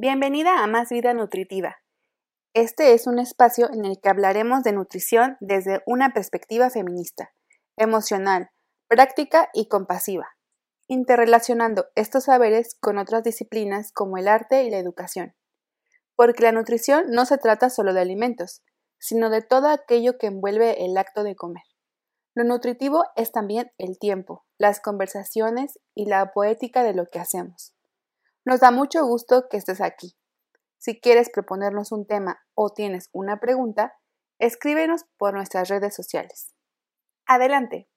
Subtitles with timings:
[0.00, 1.78] Bienvenida a Más Vida Nutritiva.
[2.54, 7.32] Este es un espacio en el que hablaremos de nutrición desde una perspectiva feminista,
[7.76, 8.50] emocional,
[8.86, 10.28] práctica y compasiva,
[10.86, 15.34] interrelacionando estos saberes con otras disciplinas como el arte y la educación.
[16.14, 18.62] Porque la nutrición no se trata solo de alimentos,
[19.00, 21.64] sino de todo aquello que envuelve el acto de comer.
[22.36, 27.74] Lo nutritivo es también el tiempo, las conversaciones y la poética de lo que hacemos.
[28.48, 30.16] Nos da mucho gusto que estés aquí.
[30.78, 33.98] Si quieres proponernos un tema o tienes una pregunta,
[34.38, 36.54] escríbenos por nuestras redes sociales.
[37.26, 37.90] Adelante.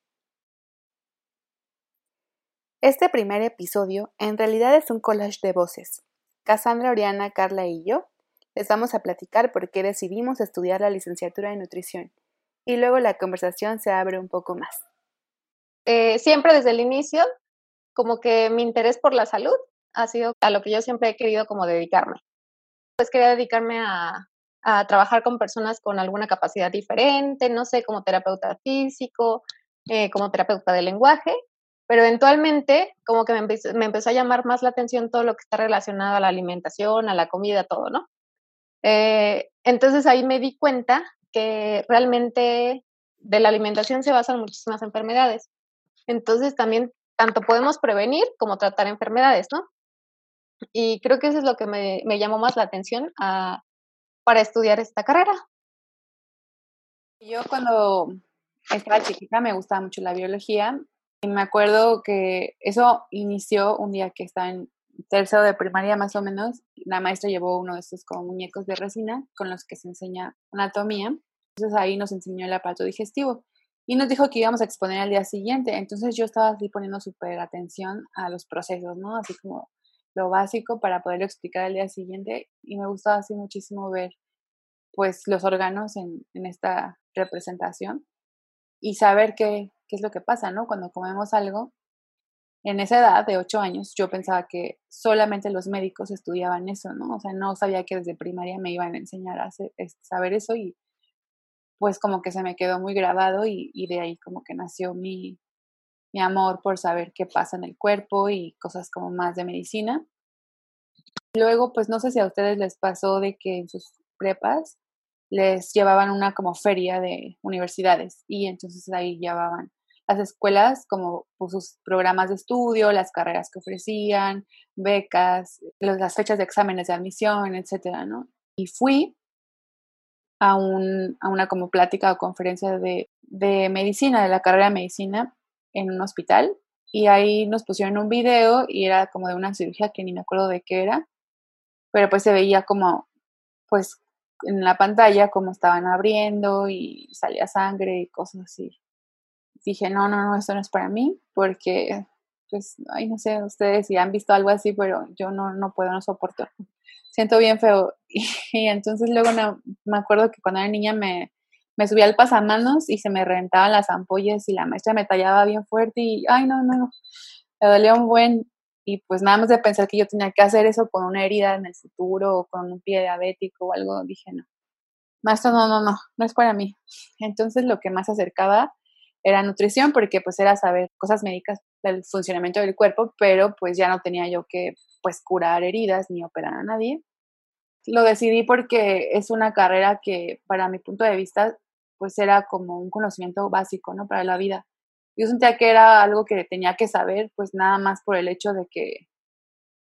[2.82, 6.04] Este primer episodio en realidad es un collage de voces.
[6.44, 8.10] Cassandra, Oriana, Carla y yo
[8.54, 12.12] les vamos a platicar por qué decidimos estudiar la licenciatura en nutrición
[12.66, 14.84] y luego la conversación se abre un poco más.
[15.86, 17.24] Eh, siempre desde el inicio,
[17.94, 19.56] como que mi interés por la salud
[19.94, 22.18] ha sido a lo que yo siempre he querido como dedicarme.
[22.98, 24.28] Pues quería dedicarme a,
[24.88, 29.42] trabajar con personas con alguna capacidad diferente, no sé, como terapeuta físico,
[29.90, 31.34] eh, como terapeuta de lenguaje,
[31.88, 35.42] pero eventualmente como que me me empezó, a llamar más la atención todo lo que
[35.42, 38.08] está relacionado a la alimentación, a la comida, todo, ¿no?
[38.84, 42.84] Eh, entonces ahí me di cuenta que realmente
[43.18, 45.50] de la alimentación se basan muchísimas enfermedades.
[46.08, 49.68] Entonces también tanto podemos prevenir como tratar enfermedades, ¿no?
[50.74, 53.64] Y creo que eso es lo que me, me llamó más la atención a,
[54.24, 55.34] para estudiar esta carrera.
[57.20, 58.14] Yo cuando
[58.70, 60.80] estaba chiquita me gustaba mucho la biología
[61.22, 64.72] y me acuerdo que eso inició un día que estaba en
[65.10, 68.76] tercero de primaria más o menos, la maestra llevó uno de estos como muñecos de
[68.76, 71.16] resina con los que se enseña anatomía.
[71.56, 73.44] Entonces ahí nos enseñó el aparato digestivo
[73.86, 75.76] y nos dijo que íbamos a exponer al día siguiente.
[75.76, 79.18] Entonces yo estaba así poniendo súper atención a los procesos, ¿no?
[79.18, 79.70] Así como
[80.16, 84.12] lo básico para poderlo explicar al día siguiente y me gustaba así muchísimo ver
[84.94, 88.06] pues los órganos en, esta representación
[88.82, 90.68] y saber qué, qué es lo que pasa, ¿no?
[90.68, 91.72] Cuando comemos algo,
[92.64, 97.16] en esa edad de ocho años yo pensaba que solamente los médicos estudiaban eso, ¿no?
[97.16, 99.50] O sea, no sabía que desde primaria me iban a enseñar a
[100.02, 100.76] saber eso y
[101.80, 105.40] pues como que se me quedó muy grabado y, de ahí como que nació mi,
[106.14, 110.06] mi amor por saber qué pasa en el cuerpo y cosas como más de medicina.
[111.36, 114.78] Luego, pues no sé si a ustedes les pasó de que en sus prepas
[115.30, 119.72] les llevaban una como feria de universidades y entonces ahí llevaban
[120.08, 126.38] las escuelas como pues, sus programas de estudio, las carreras que ofrecían, becas, las fechas
[126.38, 128.28] de exámenes de admisión, etcétera, ¿no?
[128.58, 129.16] Y fui
[130.42, 134.74] a, un, a una como plática o conferencia de, de medicina, de la carrera de
[134.74, 135.34] medicina
[135.74, 136.58] en un hospital
[136.92, 140.22] y ahí nos pusieron un video y era como de una cirugía que ni me
[140.22, 141.08] acuerdo de qué era,
[141.92, 143.08] pero pues se veía como,
[143.70, 144.00] pues
[144.44, 148.82] en la pantalla como estaban abriendo y salía sangre y cosas así
[149.66, 152.06] dije, no, no, no, esto no es para mí, porque,
[152.50, 155.92] pues, ay, no sé, ustedes si han visto algo así, pero yo no, no puedo,
[155.92, 156.48] no soporto.
[157.12, 157.94] Siento bien feo.
[158.54, 159.30] Y, entonces luego
[159.86, 161.32] me acuerdo que cuando era niña me,
[161.78, 165.46] me subía al pasamanos y se me reventaban las ampollas y la maestra me tallaba
[165.46, 166.90] bien fuerte y, ay, no, no,
[167.62, 168.51] me dolía un buen.
[168.86, 171.56] Y pues nada más de pensar que yo tenía que hacer eso con una herida
[171.56, 174.44] en el futuro o con un pie diabético o algo, dije, no,
[175.24, 176.76] maestro, no, no, no, no es para mí.
[177.20, 178.74] Entonces lo que más acercaba
[179.24, 183.88] era nutrición porque pues era saber cosas médicas del funcionamiento del cuerpo, pero pues ya
[183.88, 184.74] no tenía yo que
[185.04, 187.02] pues curar heridas ni operar a nadie.
[187.88, 191.58] Lo decidí porque es una carrera que para mi punto de vista
[191.98, 194.08] pues era como un conocimiento básico, ¿no?
[194.08, 194.66] Para la vida.
[195.18, 198.54] Yo sentía que era algo que tenía que saber pues nada más por el hecho
[198.54, 199.08] de que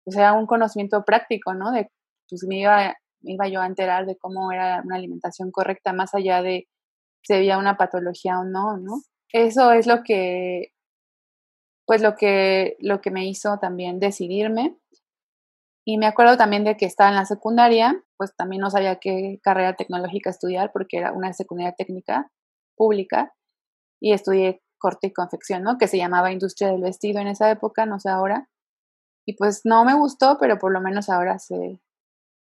[0.04, 1.72] pues era un conocimiento práctico, ¿no?
[1.72, 1.90] De
[2.30, 6.14] pues me iba, me iba yo a enterar de cómo era una alimentación correcta más
[6.14, 6.68] allá de
[7.24, 9.02] si había una patología o no, ¿no?
[9.36, 10.72] eso es lo que,
[11.86, 14.78] pues lo que, lo que me hizo también decidirme.
[15.86, 19.40] Y me acuerdo también de que estaba en la secundaria, pues también no sabía qué
[19.44, 22.32] carrera tecnológica estudiar porque era una secundaria técnica
[22.76, 23.34] pública
[24.02, 25.78] y estudié corte y confección, ¿no?
[25.78, 28.50] Que se llamaba industria del vestido en esa época, no sé ahora.
[29.28, 31.82] Y pues no me gustó, pero por lo menos ahora sé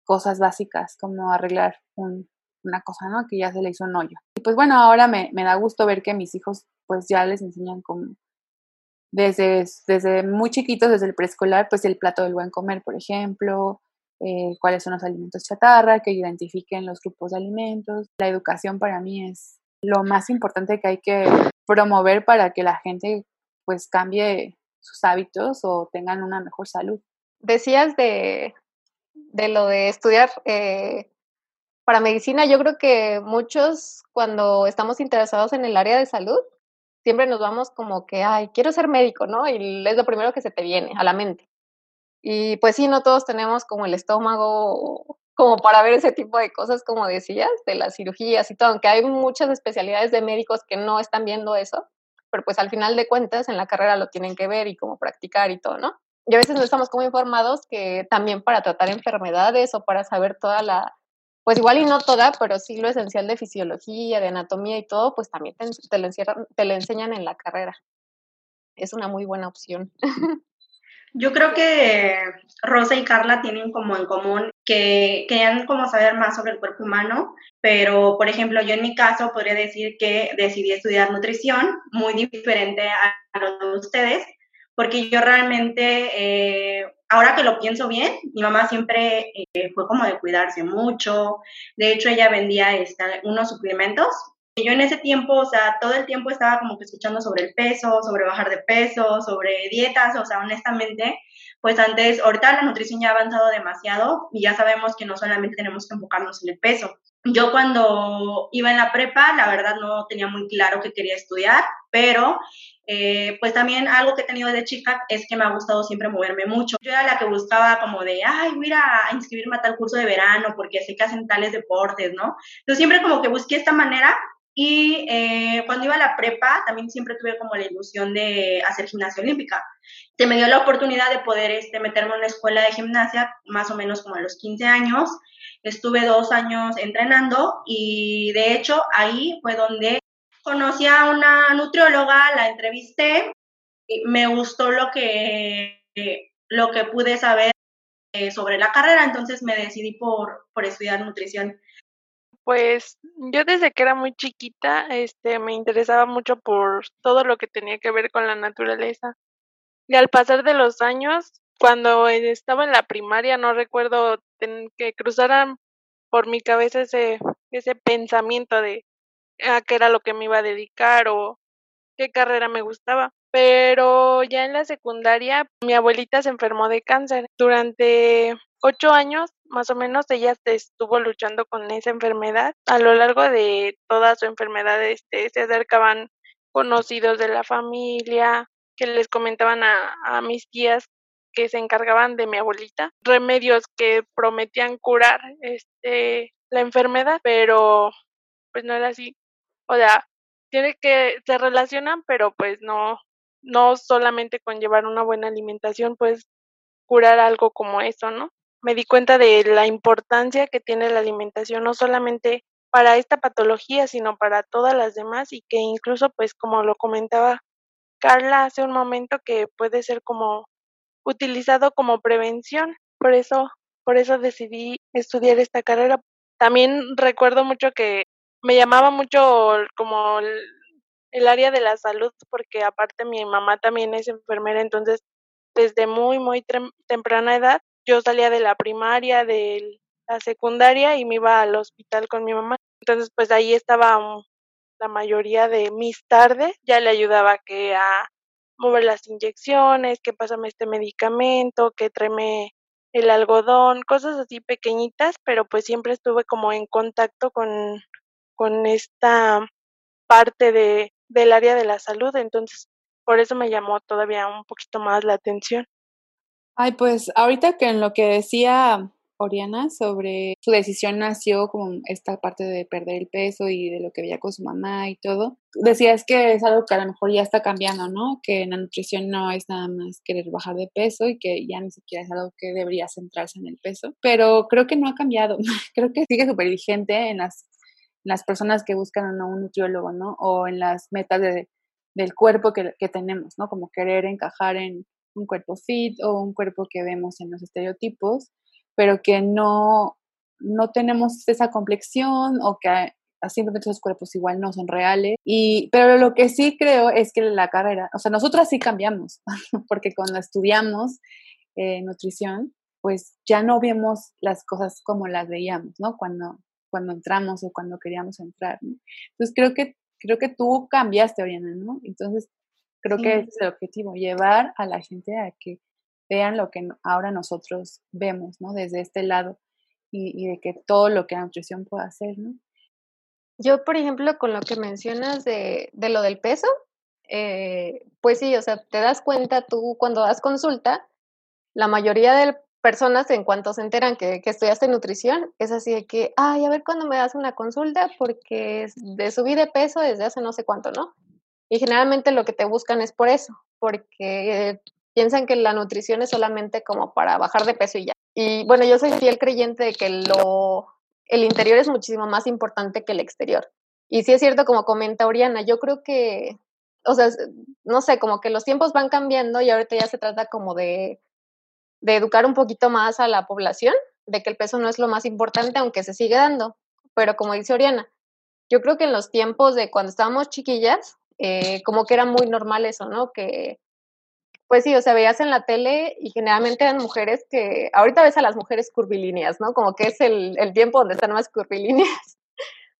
[0.05, 2.29] cosas básicas como arreglar un,
[2.65, 3.27] una cosa, ¿no?
[3.29, 4.17] Que ya se le hizo un hoyo.
[4.37, 7.43] Y pues bueno, ahora me, me da gusto ver que mis hijos pues ya les
[7.43, 8.15] enseñan como
[9.13, 13.81] desde, desde muy chiquitos, desde el preescolar, pues el plato del buen comer, por ejemplo,
[14.21, 18.09] eh, cuáles son los alimentos chatarra, que identifiquen los grupos de alimentos.
[18.19, 21.25] La educación para mí es lo más importante que hay que
[21.73, 23.25] promover para que la gente
[23.65, 27.01] pues cambie sus hábitos o tengan una mejor salud.
[27.41, 28.55] Decías de,
[29.15, 31.11] de lo de estudiar eh,
[31.85, 36.39] para medicina, yo creo que muchos cuando estamos interesados en el área de salud,
[37.03, 39.49] siempre nos vamos como que, ay, quiero ser médico, ¿no?
[39.49, 41.49] Y es lo primero que se te viene a la mente.
[42.23, 46.53] Y pues sí, no todos tenemos como el estómago como para ver ese tipo de
[46.53, 50.77] cosas, como decías, de las cirugías y todo, aunque hay muchas especialidades de médicos que
[50.77, 51.87] no están viendo eso,
[52.31, 54.99] pero pues al final de cuentas en la carrera lo tienen que ver y como
[54.99, 55.95] practicar y todo, ¿no?
[56.27, 60.39] Y a veces no estamos como informados que también para tratar enfermedades o para saber
[60.41, 60.95] toda la,
[61.45, 65.15] pues igual y no toda, pero sí lo esencial de fisiología, de anatomía y todo,
[65.15, 66.09] pues también te, te lo,
[66.55, 67.77] te lo enseñan en la carrera.
[68.77, 69.93] Es una muy buena opción.
[71.15, 72.17] Yo creo que
[72.63, 76.85] Rosa y Carla tienen como en común que querían como saber más sobre el cuerpo
[76.85, 82.15] humano, pero por ejemplo yo en mi caso podría decir que decidí estudiar nutrición, muy
[82.15, 84.25] diferente a lo de ustedes,
[84.75, 90.05] porque yo realmente, eh, ahora que lo pienso bien, mi mamá siempre eh, fue como
[90.05, 91.39] de cuidarse mucho,
[91.77, 94.09] de hecho ella vendía este, unos suplementos
[94.57, 97.55] yo en ese tiempo, o sea, todo el tiempo estaba como que escuchando sobre el
[97.55, 101.19] peso, sobre bajar de peso, sobre dietas, o sea, honestamente,
[101.63, 105.57] pues antes, ahorita la nutrición ya ha avanzado demasiado y ya sabemos que no solamente
[105.57, 106.99] tenemos que enfocarnos en el peso.
[107.25, 111.63] Yo cuando iba en la prepa, la verdad no tenía muy claro que quería estudiar,
[111.91, 112.39] pero
[112.89, 116.09] eh, pues también algo que he tenido de chica es que me ha gustado siempre
[116.09, 116.77] moverme mucho.
[116.83, 119.77] Yo era la que buscaba como de, ay, voy a ir a inscribirme a tal
[119.77, 122.37] curso de verano porque sé que hacen tales deportes, ¿no?
[122.59, 124.19] Entonces siempre como que busqué esta manera
[124.55, 128.87] y eh, cuando iba a la prepa, también siempre tuve como la ilusión de hacer
[128.87, 129.65] gimnasia olímpica.
[130.19, 133.71] Se me dio la oportunidad de poder este, meterme en una escuela de gimnasia, más
[133.71, 135.11] o menos como a los 15 años.
[135.63, 140.01] Estuve dos años entrenando y de hecho ahí fue donde
[140.43, 143.33] conocí a una nutrióloga, la entrevisté,
[143.87, 145.83] y me gustó lo que,
[146.49, 147.53] lo que pude saber
[148.13, 151.59] eh, sobre la carrera, entonces me decidí por, por estudiar nutrición.
[152.45, 152.99] Pues
[153.33, 157.79] yo desde que era muy chiquita, este, me interesaba mucho por todo lo que tenía
[157.79, 159.15] que ver con la naturaleza.
[159.89, 164.19] Y al pasar de los años, cuando estaba en la primaria, no recuerdo
[164.77, 165.57] que cruzaran
[166.11, 167.19] por mi cabeza ese,
[167.53, 168.85] ese pensamiento de
[169.43, 171.39] a qué era lo que me iba a dedicar o
[171.97, 173.11] qué carrera me gustaba.
[173.31, 177.27] Pero ya en la secundaria, mi abuelita se enfermó de cáncer.
[177.39, 182.55] Durante ocho años, más o menos, ella estuvo luchando con esa enfermedad.
[182.67, 186.09] A lo largo de toda su enfermedad, este, se acercaban
[186.53, 190.87] conocidos de la familia, que les comentaban a, a mis tías
[191.35, 197.91] que se encargaban de mi abuelita, remedios que prometían curar este la enfermedad, pero
[198.53, 199.17] pues no era así.
[199.69, 200.07] O sea,
[200.51, 202.99] tiene que se relacionan, pero pues no
[203.43, 206.29] no solamente con llevar una buena alimentación pues
[206.87, 208.31] curar algo como eso, ¿no?
[208.63, 213.87] Me di cuenta de la importancia que tiene la alimentación no solamente para esta patología,
[213.89, 217.41] sino para todas las demás y que incluso pues como lo comentaba
[218.01, 220.47] Carla hace un momento que puede ser como
[221.05, 222.77] utilizado como prevención.
[222.99, 223.51] Por eso
[223.85, 226.01] por eso decidí estudiar esta carrera.
[226.39, 228.05] También recuerdo mucho que
[228.43, 234.09] me llamaba mucho como el área de la salud porque aparte mi mamá también es
[234.09, 235.01] enfermera, entonces
[235.55, 236.45] desde muy, muy
[236.87, 242.09] temprana edad yo salía de la primaria, de la secundaria y me iba al hospital
[242.09, 242.57] con mi mamá.
[242.81, 243.99] Entonces pues ahí estaba
[244.81, 248.09] la mayoría de mis tardes, ya le ayudaba que a
[248.59, 252.53] mover las inyecciones, que pásame este medicamento, que tráeme
[252.93, 257.49] el algodón, cosas así pequeñitas, pero pues siempre estuve como en contacto con,
[258.35, 259.47] con esta
[260.07, 262.69] parte de, del área de la salud, entonces
[263.05, 265.67] por eso me llamó todavía un poquito más la atención.
[266.57, 272.21] Ay, pues ahorita que en lo que decía Oriana sobre su decisión nació como esta
[272.21, 275.39] parte de perder el peso y de lo que veía con su mamá y todo.
[275.55, 278.21] Decías que es algo que a lo mejor ya está cambiando, ¿no?
[278.23, 281.61] Que en la nutrición no es nada más querer bajar de peso y que ya
[281.61, 283.95] ni siquiera es algo que debería centrarse en el peso.
[284.03, 285.39] Pero creo que no ha cambiado.
[285.75, 287.47] creo que sigue súper vigente en las
[288.05, 290.17] las personas que buscan a un nutriólogo, ¿no?
[290.19, 291.49] O en las metas de,
[291.95, 293.49] del cuerpo que, que, tenemos, ¿no?
[293.49, 298.31] Como querer encajar en un cuerpo fit o un cuerpo que vemos en los estereotipos,
[298.75, 299.97] pero que no,
[300.41, 302.93] no tenemos esa complexión o que
[303.29, 305.17] simplemente esos cuerpos igual no son reales.
[305.25, 309.21] Y, pero lo que sí creo es que la carrera, o sea, nosotras sí cambiamos,
[309.69, 310.99] porque cuando estudiamos
[311.57, 315.97] eh, nutrición, pues ya no vemos las cosas como las veíamos, ¿no?
[315.97, 316.39] Cuando,
[316.71, 318.59] cuando entramos o cuando queríamos entrar.
[318.61, 318.77] ¿no?
[319.13, 321.81] Entonces creo que, creo que tú cambiaste, Oriana, ¿no?
[321.85, 322.29] Entonces
[322.83, 325.61] creo que ese es el objetivo, llevar a la gente a que
[326.11, 328.53] vean lo que ahora nosotros vemos, ¿no?
[328.53, 329.39] Desde este lado
[329.91, 332.35] y, de que todo lo que la nutrición puede hacer, ¿no?
[333.39, 336.47] Yo, por ejemplo, con lo que mencionas de, de lo del peso,
[337.09, 340.87] eh, pues sí, o sea, te das cuenta tú cuando das consulta,
[341.55, 345.87] la mayoría de personas en cuanto se enteran que, que estudiaste nutrición, es así de
[345.87, 350.05] que, ay, a ver cuándo me das una consulta porque de subir de peso desde
[350.05, 350.95] hace no sé cuánto, ¿no?
[351.53, 354.63] Y generalmente lo que te buscan es por eso, porque
[354.95, 357.93] piensan que la nutrición es solamente como para bajar de peso y ya.
[358.15, 360.67] Y bueno, yo soy fiel creyente de que lo,
[361.09, 363.53] el interior es muchísimo más importante que el exterior.
[363.91, 366.39] Y sí es cierto, como comenta Oriana, yo creo que,
[366.87, 367.11] o sea,
[367.65, 371.03] no sé, como que los tiempos van cambiando y ahorita ya se trata como de,
[371.83, 373.75] de educar un poquito más a la población,
[374.07, 376.57] de que el peso no es lo más importante, aunque se sigue dando.
[376.95, 377.93] Pero como dice Oriana,
[378.51, 382.27] yo creo que en los tiempos de cuando estábamos chiquillas, eh, como que era muy
[382.27, 383.13] normal eso, ¿no?
[383.13, 383.59] Que,
[384.49, 388.17] pues sí, o sea, veías en la tele y generalmente eran mujeres que, ahorita ves
[388.17, 389.55] a las mujeres curvilíneas, ¿no?
[389.55, 391.89] Como que es el, el tiempo donde están más curvilíneas.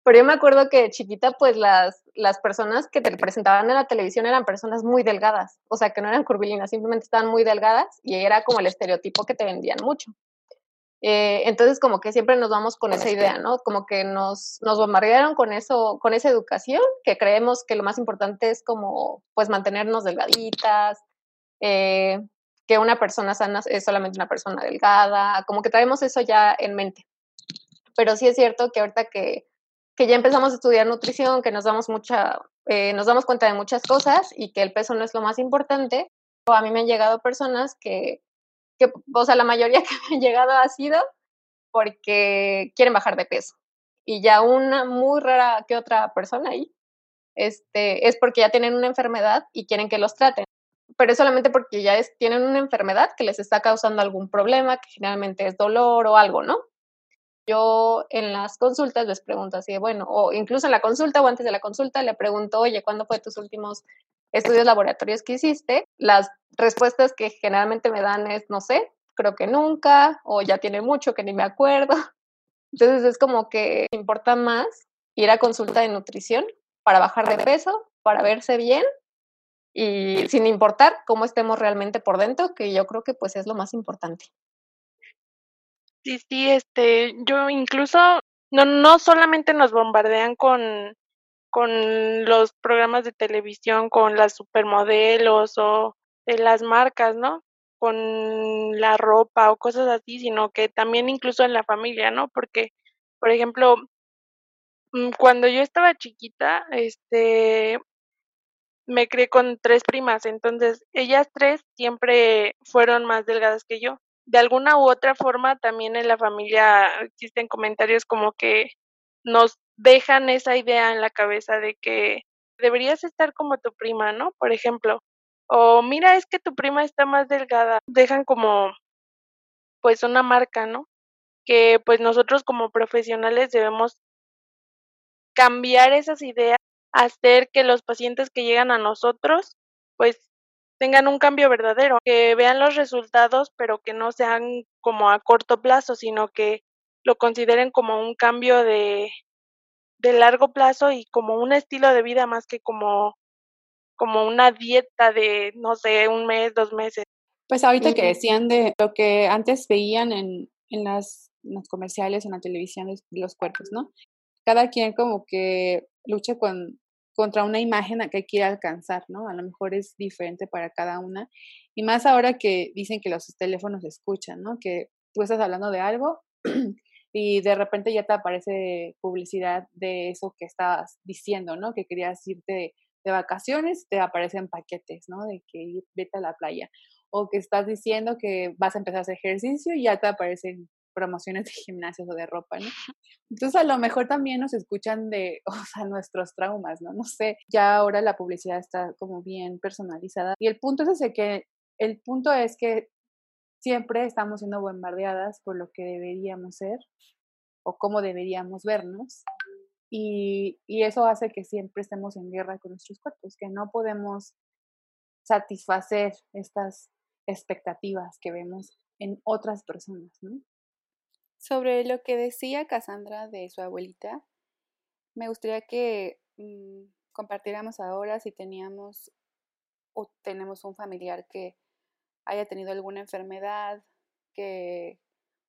[0.05, 3.87] Pero yo me acuerdo que chiquita, pues las, las personas que te presentaban en la
[3.87, 8.01] televisión eran personas muy delgadas, o sea, que no eran curvilíneas, simplemente estaban muy delgadas
[8.03, 10.13] y era como el estereotipo que te vendían mucho.
[11.05, 13.59] Eh, entonces, como que siempre nos vamos con esa idea, ¿no?
[13.59, 17.99] Como que nos, nos bombardearon con eso, con esa educación, que creemos que lo más
[17.99, 21.01] importante es como, pues, mantenernos delgaditas,
[21.61, 22.21] eh,
[22.69, 26.77] que una persona sana es solamente una persona delgada, como que traemos eso ya en
[26.77, 27.05] mente.
[27.97, 29.49] Pero sí es cierto que ahorita que,
[29.97, 33.55] que ya empezamos a estudiar nutrición, que nos damos mucha, eh, nos damos cuenta de
[33.55, 36.13] muchas cosas y que el peso no es lo más importante,
[36.47, 38.23] a mí me han llegado personas que,
[38.89, 40.99] que o sea, la mayoría que me han llegado ha sido
[41.71, 43.55] porque quieren bajar de peso.
[44.05, 46.73] Y ya una muy rara que otra persona ahí,
[47.37, 50.45] este, es porque ya tienen una enfermedad y quieren que los traten
[50.97, 54.77] pero es solamente porque ya es, tienen una enfermedad que les está causando algún problema,
[54.79, 56.59] que generalmente es dolor o algo, ¿no?
[57.47, 61.45] Yo en las consultas les pregunto así, bueno, o incluso en la consulta o antes
[61.45, 63.85] de la consulta le pregunto, oye, ¿cuándo fue tus últimos
[64.33, 65.85] estudios laboratorios que hiciste?
[65.99, 70.81] Las respuestas que generalmente me dan es, no sé, creo que nunca, o ya tiene
[70.81, 71.95] mucho que ni me acuerdo.
[72.73, 74.67] Entonces es como que importa más
[75.15, 76.45] ir a consulta de nutrición
[76.83, 78.85] para bajar de peso, para verse bien
[79.75, 83.55] y sin importar cómo estemos realmente por dentro, que yo creo que pues es lo
[83.55, 84.27] más importante.
[86.05, 87.99] Sí, sí, este, yo incluso
[88.51, 90.97] no, no solamente nos bombardean con,
[91.53, 97.45] con los programas de televisión, con las supermodelos o de las marcas, ¿no?
[97.79, 102.29] Con la ropa o cosas así, sino que también incluso en la familia, ¿no?
[102.29, 102.71] Porque,
[103.21, 103.77] por ejemplo,
[104.93, 107.79] mm, cuando yo estaba chiquita, este,
[108.87, 113.99] me crié con tres primas, entonces ellas tres siempre fueron más delgadas que yo.
[114.27, 118.71] De alguna u otra forma, también en la familia existen comentarios como que
[119.25, 122.23] nos dejan esa idea en la cabeza de que
[122.59, 124.33] deberías estar como tu prima, ¿no?
[124.39, 125.01] Por ejemplo,
[125.49, 127.79] o mira, es que tu prima está más delgada.
[127.87, 128.73] Dejan como,
[129.81, 130.89] pues, una marca, ¿no?
[131.47, 133.97] Que pues nosotros como profesionales debemos
[135.35, 136.59] cambiar esas ideas
[136.93, 139.57] hacer que los pacientes que llegan a nosotros,
[139.97, 140.31] pues
[140.79, 145.63] tengan un cambio verdadero, que vean los resultados, pero que no sean como a corto
[145.63, 146.63] plazo, sino que
[147.05, 149.11] lo consideren como un cambio de,
[150.03, 153.17] de largo plazo y como un estilo de vida más que como,
[153.97, 157.05] como una dieta de, no sé, un mes, dos meses.
[157.49, 162.25] Pues ahorita que decían de lo que antes veían en, en, las, en los comerciales,
[162.25, 163.93] en la televisión, los cuerpos, ¿no?
[164.45, 166.81] Cada quien como que lucha con
[167.15, 169.29] contra una imagen que quiere alcanzar, ¿no?
[169.29, 171.29] A lo mejor es diferente para cada una.
[171.75, 174.59] Y más ahora que dicen que los teléfonos escuchan, ¿no?
[174.61, 176.21] Que tú estás hablando de algo
[177.13, 181.75] y de repente ya te aparece publicidad de eso que estabas diciendo, ¿no?
[181.75, 185.27] Que querías irte de, vacaciones, te aparecen paquetes, ¿no?
[185.27, 186.71] De que vete a la playa.
[187.11, 190.69] O que estás diciendo que vas a empezar a hacer ejercicio y ya te aparecen
[190.95, 192.69] promociones de gimnasios o de ropa, ¿no?
[193.31, 196.93] Entonces a lo mejor también nos escuchan de, o sea, nuestros traumas, ¿no?
[196.93, 201.13] No sé, ya ahora la publicidad está como bien personalizada y el punto es ese
[201.13, 201.45] que,
[201.79, 202.89] el punto es que
[203.63, 206.79] siempre estamos siendo bombardeadas por lo que deberíamos ser
[207.65, 209.25] o cómo deberíamos vernos
[209.89, 214.35] y, y eso hace que siempre estemos en guerra con nuestros cuerpos, que no podemos
[215.23, 216.91] satisfacer estas
[217.27, 220.19] expectativas que vemos en otras personas.
[221.39, 224.25] Sobre lo que decía Cassandra de su abuelita,
[225.15, 229.13] me gustaría que mm, compartiéramos ahora si teníamos
[229.95, 231.57] o tenemos un familiar que
[232.25, 233.83] haya tenido alguna enfermedad
[234.35, 234.99] que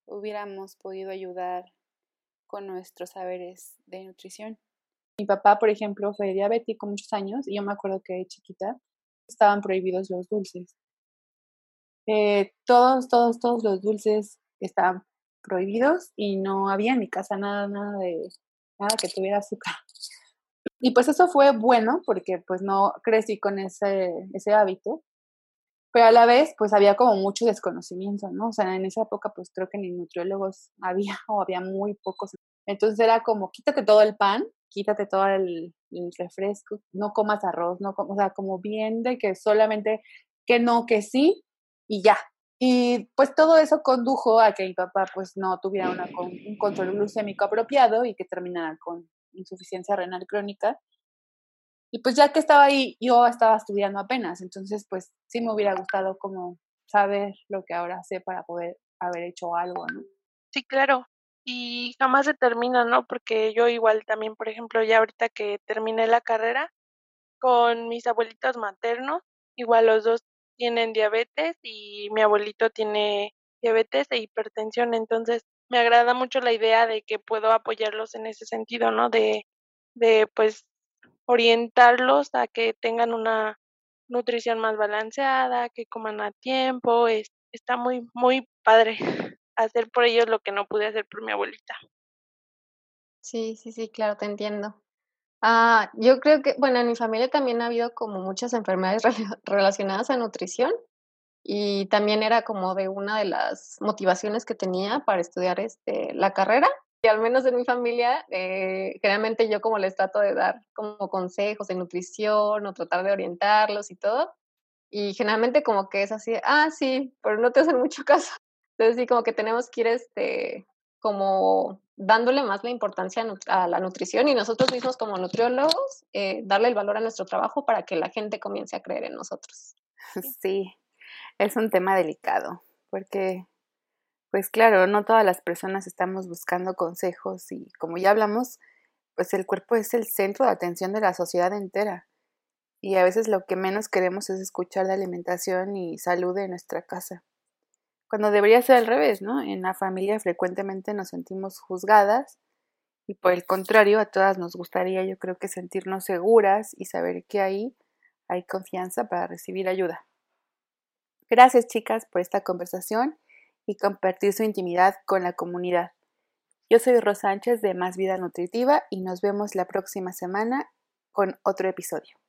[0.06, 1.66] hubiéramos podido ayudar
[2.48, 4.60] con nuestros saberes de nutrición.
[5.20, 8.78] Mi papá, por ejemplo, fue diabético muchos años y yo me acuerdo que de chiquita
[9.28, 10.76] estaban prohibidos los dulces.
[12.08, 15.04] Eh, todos, todos, todos los dulces estaban
[15.42, 18.28] prohibidos y no había en mi casa nada, nada de
[18.80, 19.76] nada que tuviera azúcar.
[20.80, 25.04] Y pues eso fue bueno porque pues no crecí con ese, ese hábito,
[25.94, 28.50] pero a la vez pues había como mucho desconocimiento, ¿no?
[28.50, 32.32] O sea, en esa época pues creo que ni nutriólogos había o había muy pocos.
[32.66, 35.74] Entonces era como quítate todo el pan, quítate todo el,
[36.18, 40.02] refresco, no comas arroz, no o sea, como bien de que solamente
[40.48, 41.44] que no, que sí
[41.88, 42.18] y ya.
[42.60, 46.94] Y pues todo eso condujo a que mi papá pues no tuviera una, un control
[46.94, 50.80] glucémico apropiado y que terminara con insuficiencia renal crónica.
[51.94, 55.76] Y pues ya que estaba ahí, yo estaba estudiando apenas, entonces pues sí me hubiera
[55.76, 56.58] gustado como
[56.88, 60.02] saber lo que ahora sé para poder haber hecho algo, ¿no?
[60.52, 61.06] Sí, claro.
[61.46, 63.06] Y jamás se termina, ¿no?
[63.06, 66.72] Porque yo igual también, por ejemplo, ya ahorita que terminé la carrera
[67.40, 69.22] con mis abuelitos maternos,
[69.56, 70.22] igual los dos
[70.58, 76.88] tienen diabetes y mi abuelito tiene diabetes e hipertensión, entonces me agrada mucho la idea
[76.88, 79.10] de que puedo apoyarlos en ese sentido, ¿no?
[79.12, 79.46] De,
[79.96, 80.66] de pues
[81.26, 83.60] orientarlos a que tengan una
[84.08, 88.98] nutrición más balanceada, que coman a tiempo, es, está muy, muy padre
[89.56, 91.76] hacer por ellos lo que no pude hacer por mi abuelita.
[93.22, 94.76] Sí, sí, sí, claro, te entiendo.
[95.42, 99.04] Ah, yo creo que, bueno, en mi familia también ha habido como muchas enfermedades
[99.46, 100.72] relacionadas a nutrición
[101.44, 106.32] y también era como de una de las motivaciones que tenía para estudiar este, la
[106.32, 106.68] carrera.
[107.06, 111.10] Y al menos en mi familia, eh, generalmente yo como les trato de dar como
[111.10, 114.34] consejos de nutrición o tratar de orientarlos y todo.
[114.90, 118.32] Y generalmente como que es así, ah, sí, pero no te hacen mucho caso.
[118.78, 120.66] Entonces sí, como que tenemos que ir este,
[121.00, 126.70] como dándole más la importancia a la nutrición y nosotros mismos como nutriólogos, eh, darle
[126.70, 129.76] el valor a nuestro trabajo para que la gente comience a creer en nosotros.
[130.40, 130.74] Sí,
[131.38, 133.46] es un tema delicado, porque,
[134.34, 138.60] pues claro, no todas las personas estamos buscando consejos y como ya hablamos,
[139.14, 142.08] pues el cuerpo es el centro de atención de la sociedad entera.
[142.82, 146.82] Y a veces lo que menos queremos es escuchar de alimentación y salud en nuestra
[146.82, 147.24] casa
[148.10, 149.40] cuando debería ser al revés, ¿no?
[149.40, 152.40] En la familia frecuentemente nos sentimos juzgadas
[153.06, 157.24] y por el contrario, a todas nos gustaría, yo creo que sentirnos seguras y saber
[157.26, 157.76] que ahí
[158.28, 160.08] hay confianza para recibir ayuda.
[161.30, 163.20] Gracias chicas por esta conversación
[163.66, 165.92] y compartir su intimidad con la comunidad.
[166.70, 170.70] Yo soy Rosánchez de Más Vida Nutritiva y nos vemos la próxima semana
[171.12, 172.23] con otro episodio.